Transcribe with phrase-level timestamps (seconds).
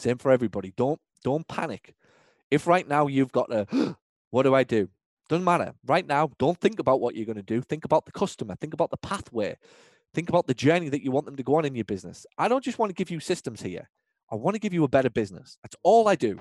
[0.00, 0.72] Same for everybody.
[0.76, 1.94] Don't don't panic.
[2.50, 3.96] If right now you've got a
[4.30, 4.88] what do I do?
[5.28, 5.74] Doesn't matter.
[5.86, 7.60] Right now, don't think about what you're going to do.
[7.60, 8.56] Think about the customer.
[8.56, 9.56] Think about the pathway.
[10.12, 12.26] Think about the journey that you want them to go on in your business.
[12.36, 13.88] I don't just want to give you systems here.
[14.32, 15.56] I want to give you a better business.
[15.62, 16.40] That's all I do.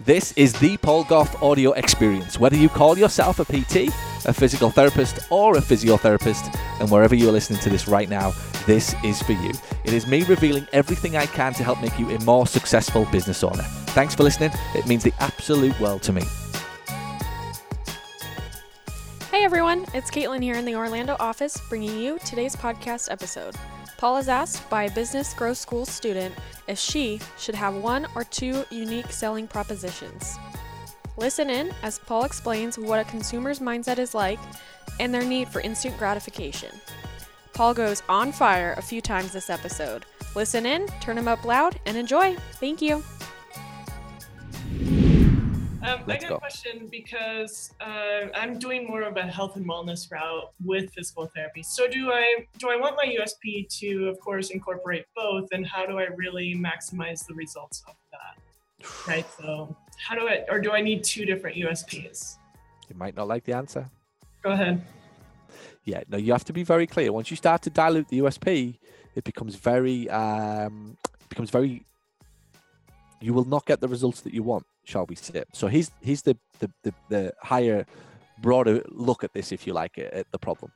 [0.00, 2.38] This is the Paul Gough audio experience.
[2.38, 3.92] Whether you call yourself a PT,
[4.26, 8.32] a physical therapist, or a physiotherapist, and wherever you're listening to this right now,
[8.66, 9.52] this is for you.
[9.84, 13.42] It is me revealing everything I can to help make you a more successful business
[13.42, 13.64] owner.
[13.92, 14.50] Thanks for listening.
[14.74, 16.22] It means the absolute world to me.
[19.30, 23.56] Hey everyone, it's Caitlin here in the Orlando office bringing you today's podcast episode.
[23.96, 26.34] Paul is asked by a business growth school student
[26.68, 30.36] if she should have one or two unique selling propositions.
[31.16, 34.38] Listen in as Paul explains what a consumer's mindset is like
[34.98, 36.70] and their need for instant gratification.
[37.52, 40.06] Paul goes on fire a few times this episode.
[40.34, 42.36] Listen in, turn him up loud, and enjoy.
[42.52, 43.02] Thank you.
[45.82, 46.34] Um, I Let's got go.
[46.36, 51.26] a question because uh, I'm doing more of a health and wellness route with physical
[51.34, 51.62] therapy.
[51.62, 55.86] So do I do I want my USP to, of course, incorporate both, and how
[55.86, 58.88] do I really maximize the results of that?
[59.08, 59.26] Right.
[59.38, 59.74] So
[60.06, 62.36] how do I, or do I need two different USPs?
[62.88, 63.88] You might not like the answer.
[64.42, 64.82] Go ahead.
[65.84, 67.12] Yeah, no, you have to be very clear.
[67.12, 68.78] Once you start to dilute the USP,
[69.14, 70.96] it becomes very, um,
[71.28, 71.84] becomes very.
[73.20, 75.44] You will not get the results that you want, shall we say?
[75.52, 77.86] So here's here's the the the, the higher,
[78.40, 80.72] broader look at this, if you like, at, at the problem.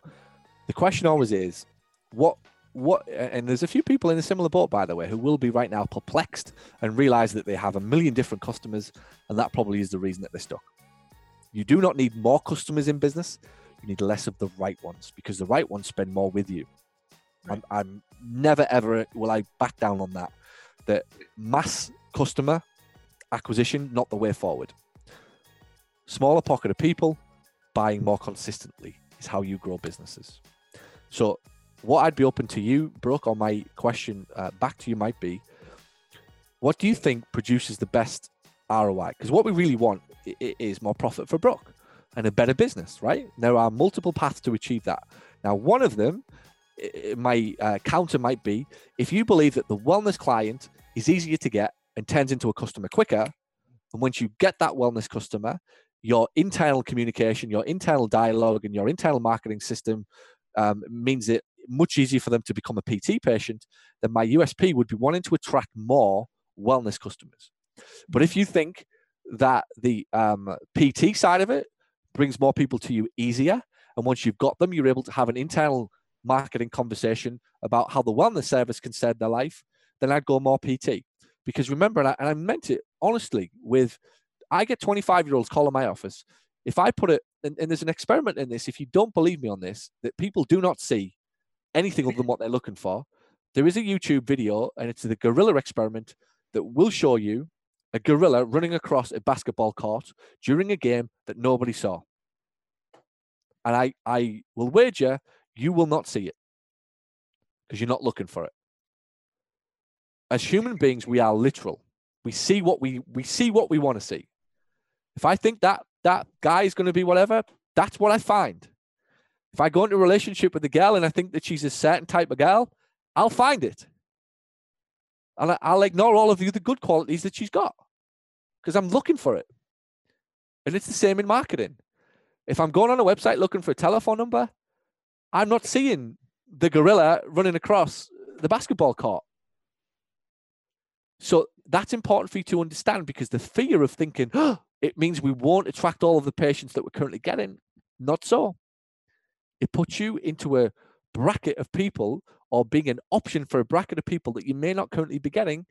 [0.66, 1.66] The question always is,
[2.12, 2.36] what
[2.74, 3.08] what?
[3.08, 5.50] And there's a few people in a similar boat, by the way, who will be
[5.50, 8.92] right now perplexed and realize that they have a million different customers,
[9.28, 10.62] and that probably is the reason that they're stuck.
[11.52, 13.38] You do not need more customers in business
[13.84, 16.64] you need less of the right ones because the right ones spend more with you.
[17.50, 20.32] I'm, I'm never ever will I back down on that.
[20.86, 21.04] That
[21.36, 22.62] mass customer
[23.30, 24.72] acquisition not the way forward.
[26.06, 27.18] Smaller pocket of people
[27.74, 30.40] buying more consistently is how you grow businesses.
[31.10, 31.38] So,
[31.84, 35.18] what I'd be open to you, Brooke, or my question uh, back to you might
[35.20, 35.40] be,
[36.60, 38.30] what do you think produces the best
[38.70, 39.10] ROI?
[39.10, 40.00] Because what we really want
[40.40, 41.74] is more profit for Brooke
[42.16, 43.26] and a better business, right?
[43.38, 45.02] There are multiple paths to achieve that.
[45.42, 46.24] Now, one of them,
[47.16, 48.66] my uh, counter might be
[48.98, 52.54] if you believe that the wellness client is easier to get and turns into a
[52.54, 53.26] customer quicker,
[53.92, 55.58] and once you get that wellness customer,
[56.02, 60.06] your internal communication, your internal dialogue, and your internal marketing system
[60.56, 63.66] um, means it much easier for them to become a PT patient,
[64.02, 66.26] then my USP would be wanting to attract more
[66.58, 67.50] wellness customers.
[68.08, 68.84] But if you think
[69.32, 71.66] that the um, PT side of it
[72.14, 73.60] brings more people to you easier.
[73.96, 75.90] And once you've got them, you're able to have an internal
[76.24, 79.62] marketing conversation about how the wellness service can save their life.
[80.00, 81.04] Then I'd go more PT.
[81.44, 83.98] Because remember, and I, and I meant it honestly, with
[84.50, 86.24] I get 25 year olds calling my office.
[86.64, 89.42] If I put it, and, and there's an experiment in this, if you don't believe
[89.42, 91.14] me on this, that people do not see
[91.74, 93.04] anything other than what they're looking for,
[93.54, 96.14] there is a YouTube video, and it's the gorilla experiment
[96.52, 97.48] that will show you
[97.92, 102.00] a gorilla running across a basketball court during a game that nobody saw.
[103.64, 105.20] And I, I will wager
[105.56, 106.34] you will not see it
[107.68, 108.52] because you're not looking for it.
[110.30, 111.84] As human beings, we are literal.
[112.24, 114.26] We see what we we see what we want to see.
[115.16, 117.42] If I think that that guy is going to be whatever,
[117.76, 118.66] that's what I find.
[119.54, 121.70] If I go into a relationship with a girl and I think that she's a
[121.70, 122.72] certain type of girl,
[123.14, 123.86] I'll find it.
[125.38, 127.76] And I'll ignore all of the other good qualities that she's got
[128.60, 129.46] because I'm looking for it.
[130.66, 131.76] And it's the same in marketing.
[132.48, 134.50] If I'm going on a website looking for a telephone number,
[135.32, 136.18] I'm not seeing
[136.52, 138.10] the gorilla running across
[138.40, 139.22] the basketball court.
[141.20, 145.22] So that's important for you to understand because the fear of thinking "Oh, it means
[145.22, 147.58] we won't attract all of the patients that we're currently getting,
[148.00, 148.56] not so.
[149.60, 150.72] It puts you into a
[151.12, 154.74] bracket of people or being an option for a bracket of people that you may
[154.74, 155.66] not currently be getting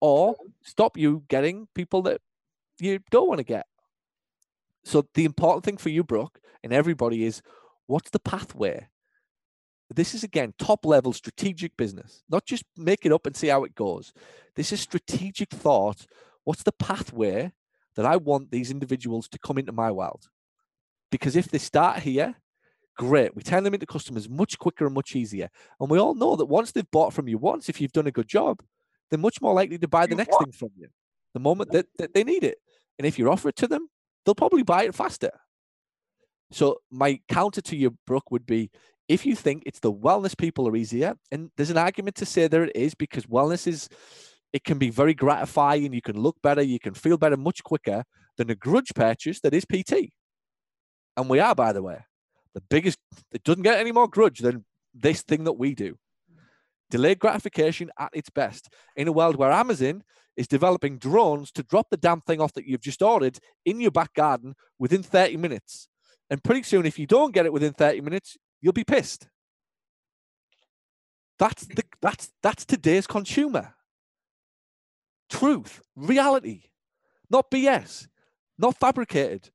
[0.00, 2.20] or stop you getting people that
[2.78, 3.66] you don't want to get.
[4.84, 7.42] So the important thing for you, Brooke, and everybody is
[7.86, 8.88] what's the pathway?
[9.94, 13.64] This is again top level strategic business, not just make it up and see how
[13.64, 14.12] it goes.
[14.54, 16.06] This is strategic thought.
[16.44, 17.52] What's the pathway
[17.96, 20.28] that I want these individuals to come into my world?
[21.10, 22.36] Because if they start here,
[22.98, 23.34] great.
[23.34, 25.48] We turn them into customers much quicker and much easier.
[25.80, 28.12] And we all know that once they've bought from you once, if you've done a
[28.12, 28.60] good job,
[29.08, 30.88] they're much more likely to buy the next thing from you
[31.34, 32.58] the moment that, that they need it.
[32.98, 33.88] And if you offer it to them,
[34.24, 35.30] they'll probably buy it faster.
[36.50, 38.70] So my counter to your Brooke would be
[39.08, 42.46] if you think it's the wellness people are easier, and there's an argument to say
[42.46, 43.88] there it is because wellness is,
[44.52, 45.92] it can be very gratifying.
[45.92, 48.04] You can look better, you can feel better much quicker
[48.36, 50.10] than a grudge purchase that is PT.
[51.16, 51.98] And we are, by the way,
[52.54, 52.98] the biggest,
[53.32, 54.64] it doesn't get any more grudge than
[54.94, 55.98] this thing that we do.
[56.90, 60.02] Delayed gratification at its best in a world where Amazon
[60.36, 63.90] is developing drones to drop the damn thing off that you've just ordered in your
[63.90, 65.88] back garden within 30 minutes.
[66.30, 69.28] And pretty soon, if you don't get it within 30 minutes, you'll be pissed.
[71.38, 73.74] That's the that's that's today's consumer.
[75.30, 76.64] Truth, reality,
[77.30, 78.08] not BS,
[78.58, 79.50] not fabricated.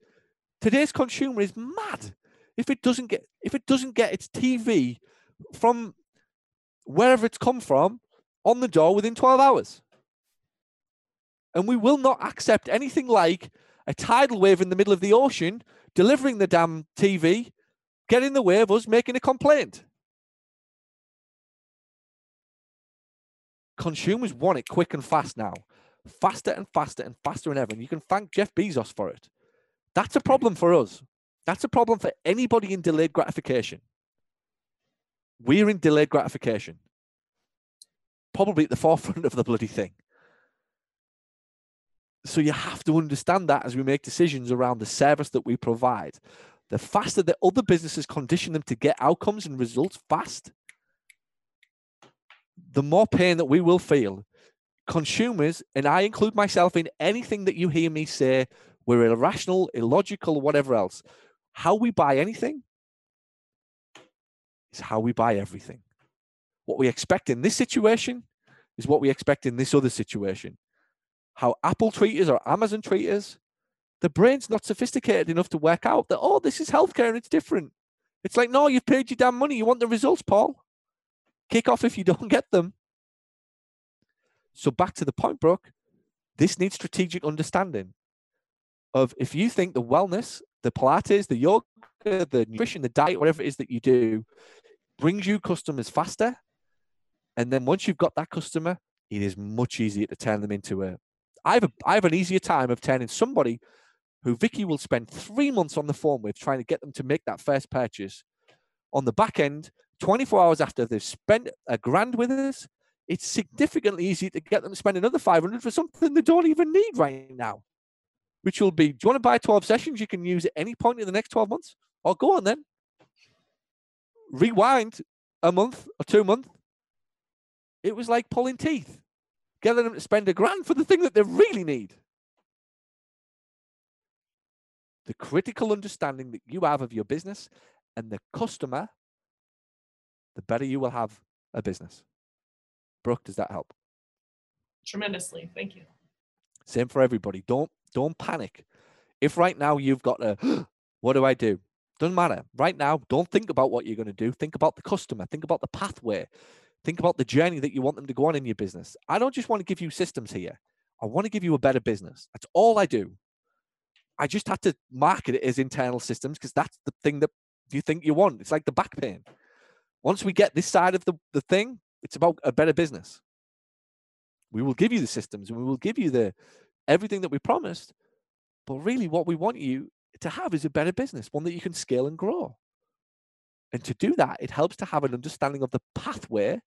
[0.62, 2.14] Today's consumer is mad.
[2.58, 5.00] If it doesn't get if it doesn't get its TV
[5.54, 5.96] from
[6.86, 8.00] wherever it's come from
[8.44, 9.82] on the door within 12 hours.
[11.56, 13.52] And we will not accept anything like
[13.88, 15.62] a tidal wave in the middle of the ocean
[15.96, 17.52] delivering the damn TV
[18.10, 19.84] get in the way of us making a complaint.
[23.78, 25.54] Consumers want it quick and fast now,
[26.22, 27.74] faster and faster and faster than ever.
[27.74, 29.30] And you can thank Jeff Bezos for it.
[29.96, 31.02] That's a problem for us.
[31.46, 33.82] That's a problem for anybody in delayed gratification.
[35.42, 36.80] We're in delayed gratification,
[38.34, 39.92] probably at the forefront of the bloody thing.
[42.26, 45.58] So you have to understand that as we make decisions around the service that we
[45.58, 46.20] provide
[46.70, 50.52] the faster that other businesses condition them to get outcomes and results fast,
[52.72, 54.26] the more pain that we will feel.
[54.88, 58.48] Consumers, and I include myself in anything that you hear me say,
[58.88, 61.04] we're irrational, illogical, whatever else.
[61.54, 62.64] How we buy anything
[64.74, 65.82] is how we buy everything.
[66.66, 68.24] What we expect in this situation
[68.78, 70.58] is what we expect in this other situation.
[71.36, 73.38] How Apple treat us or Amazon treat us
[74.04, 77.30] the brain's not sophisticated enough to work out that, oh, this is healthcare and it's
[77.30, 77.72] different.
[78.26, 79.56] It's like, no, you've paid your damn money.
[79.56, 80.62] You want the results, Paul.
[81.50, 82.74] Kick off if you don't get them.
[84.52, 85.72] So back to the point, Brooke,
[86.38, 87.94] this needs strategic understanding
[88.94, 91.66] of if you think the wellness, the Pilates, the yoga,
[92.04, 94.26] the nutrition, the diet, whatever it is that you do,
[94.98, 96.36] brings you customers faster.
[97.38, 98.78] And then once you've got that customer,
[99.10, 100.98] it is much easier to turn them into a.
[101.46, 103.60] I have a I have an easier time of turning somebody
[104.24, 107.04] who Vicky will spend three months on the phone with trying to get them to
[107.04, 108.24] make that first purchase.
[108.94, 109.70] On the back end,
[110.00, 112.68] 24 hours after they've spent a grand with us,
[113.08, 116.72] it's significantly easier to get them to spend another 500 for something they don't even
[116.72, 117.64] need right now.
[118.44, 120.76] Which will be, do you want to buy 12 sessions you can use at any
[120.76, 121.76] point in the next 12 months?
[122.04, 122.64] Or go on then.
[124.32, 125.02] Rewind
[125.42, 126.50] a month or two months.
[127.82, 129.00] It was like pulling teeth,
[129.62, 131.96] getting them to spend a grand for the thing that they really need
[135.06, 137.50] the critical understanding that you have of your business
[137.98, 138.90] and the customer,
[140.36, 141.20] the better you will have
[141.54, 142.04] a business.
[143.04, 143.74] Brooke, does that help?
[144.86, 145.52] Tremendously.
[145.54, 145.84] Thank you.
[146.66, 147.44] Same for everybody.
[147.46, 148.66] Don't don't panic.
[149.22, 150.68] If right now you've got a
[151.02, 151.60] what do I do?
[152.00, 152.44] Doesn't matter.
[152.58, 154.32] Right now, don't think about what you're going to do.
[154.32, 155.26] Think about the customer.
[155.26, 156.28] Think about the pathway.
[156.84, 158.98] Think about the journey that you want them to go on in your business.
[159.08, 160.60] I don't just want to give you systems here.
[161.02, 162.28] I want to give you a better business.
[162.34, 163.14] That's all I do.
[164.20, 167.30] I just had to market it as internal systems because that's the thing that
[167.72, 168.42] you think you want.
[168.42, 169.24] It's like the back pain.
[170.04, 173.22] Once we get this side of the, the thing, it's about a better business.
[174.52, 176.34] We will give you the systems and we will give you the
[176.88, 177.94] everything that we promised.
[178.66, 181.62] But really, what we want you to have is a better business, one that you
[181.62, 182.58] can scale and grow.
[183.72, 186.62] And to do that, it helps to have an understanding of the pathway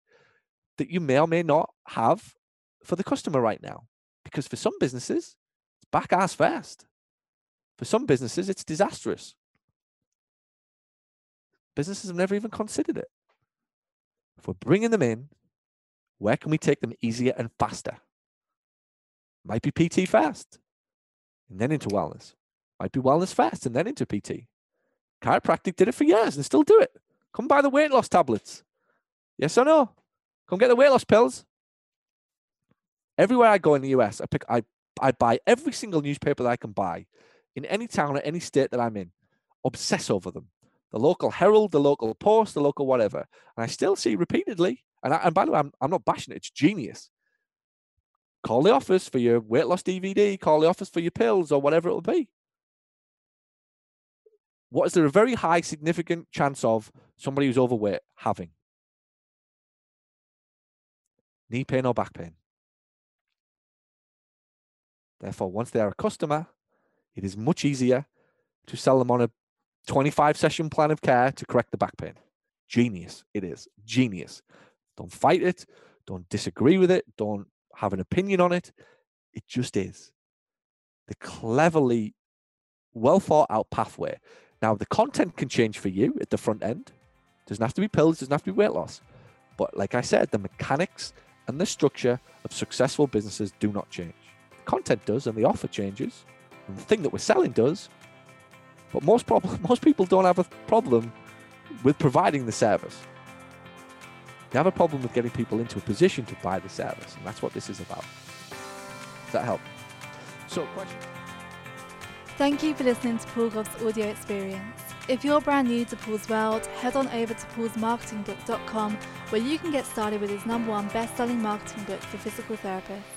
[0.77, 2.35] that you may or may not have
[2.83, 3.85] for the customer right now.
[4.23, 5.37] Because for some businesses,
[5.81, 6.85] it's back ass first.
[7.77, 9.35] For some businesses, it's disastrous.
[11.75, 13.07] Businesses have never even considered it.
[14.37, 15.29] If we're bringing them in,
[16.17, 17.97] where can we take them easier and faster?
[19.47, 20.59] Might be PT fast
[21.49, 22.33] and then into wellness.
[22.79, 24.47] Might be wellness fast and then into PT.
[25.23, 26.91] Chiropractic did it for years and still do it.
[27.33, 28.63] Come buy the weight loss tablets.
[29.37, 29.91] Yes or no?
[30.49, 31.45] Come get the weight loss pills.
[33.17, 34.63] Everywhere I go in the US, I pick I,
[35.01, 37.05] I buy every single newspaper that I can buy
[37.55, 39.11] in any town or any state that I'm in,
[39.63, 40.49] obsess over them.
[40.91, 43.27] The local Herald, the local Post, the local whatever.
[43.55, 46.33] And I still see repeatedly, and, I, and by the way, I'm, I'm not bashing
[46.33, 47.09] it, it's genius.
[48.47, 51.59] Call the office for your weight loss DVD, call the office for your pills or
[51.59, 52.29] whatever it will be.
[54.69, 58.51] What is there a very high, significant chance of somebody who's overweight having?
[61.49, 62.35] Knee pain or back pain.
[65.19, 66.47] Therefore, once they are a customer,
[67.17, 68.05] it is much easier
[68.67, 69.29] to sell them on a
[69.87, 72.13] 25 session plan of care to correct the back pain.
[72.69, 73.25] genius.
[73.33, 74.41] It is genius.
[74.95, 75.65] Don't fight it.
[76.05, 77.03] Don't disagree with it.
[77.17, 78.71] Don't have an opinion on it.
[79.33, 80.11] It just is.
[81.07, 82.15] The cleverly,
[82.93, 84.19] well thought out pathway.
[84.61, 86.91] Now, the content can change for you at the front end.
[87.45, 89.01] Doesn't have to be pills, doesn't have to be weight loss.
[89.57, 91.13] But like I said, the mechanics
[91.47, 94.15] and the structure of successful businesses do not change.
[94.49, 96.25] The content does, and the offer changes,
[96.67, 97.89] and the thing that we're selling does.
[98.91, 101.13] But most problem, most people don't have a problem
[101.83, 102.97] with providing the service.
[104.49, 107.25] They have a problem with getting people into a position to buy the service, and
[107.25, 108.05] that's what this is about.
[109.25, 109.61] Does that help?
[110.47, 110.97] So, question.
[112.37, 114.81] Thank you for listening to Paul Gough's audio experience.
[115.07, 118.97] If you're brand new to Paul's world, head on over to paulsmarketingbook.com
[119.29, 123.16] where you can get started with his number one best-selling marketing book for physical therapists.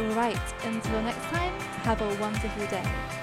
[0.00, 1.52] Alright, until next time,
[1.84, 3.19] have a wonderful day.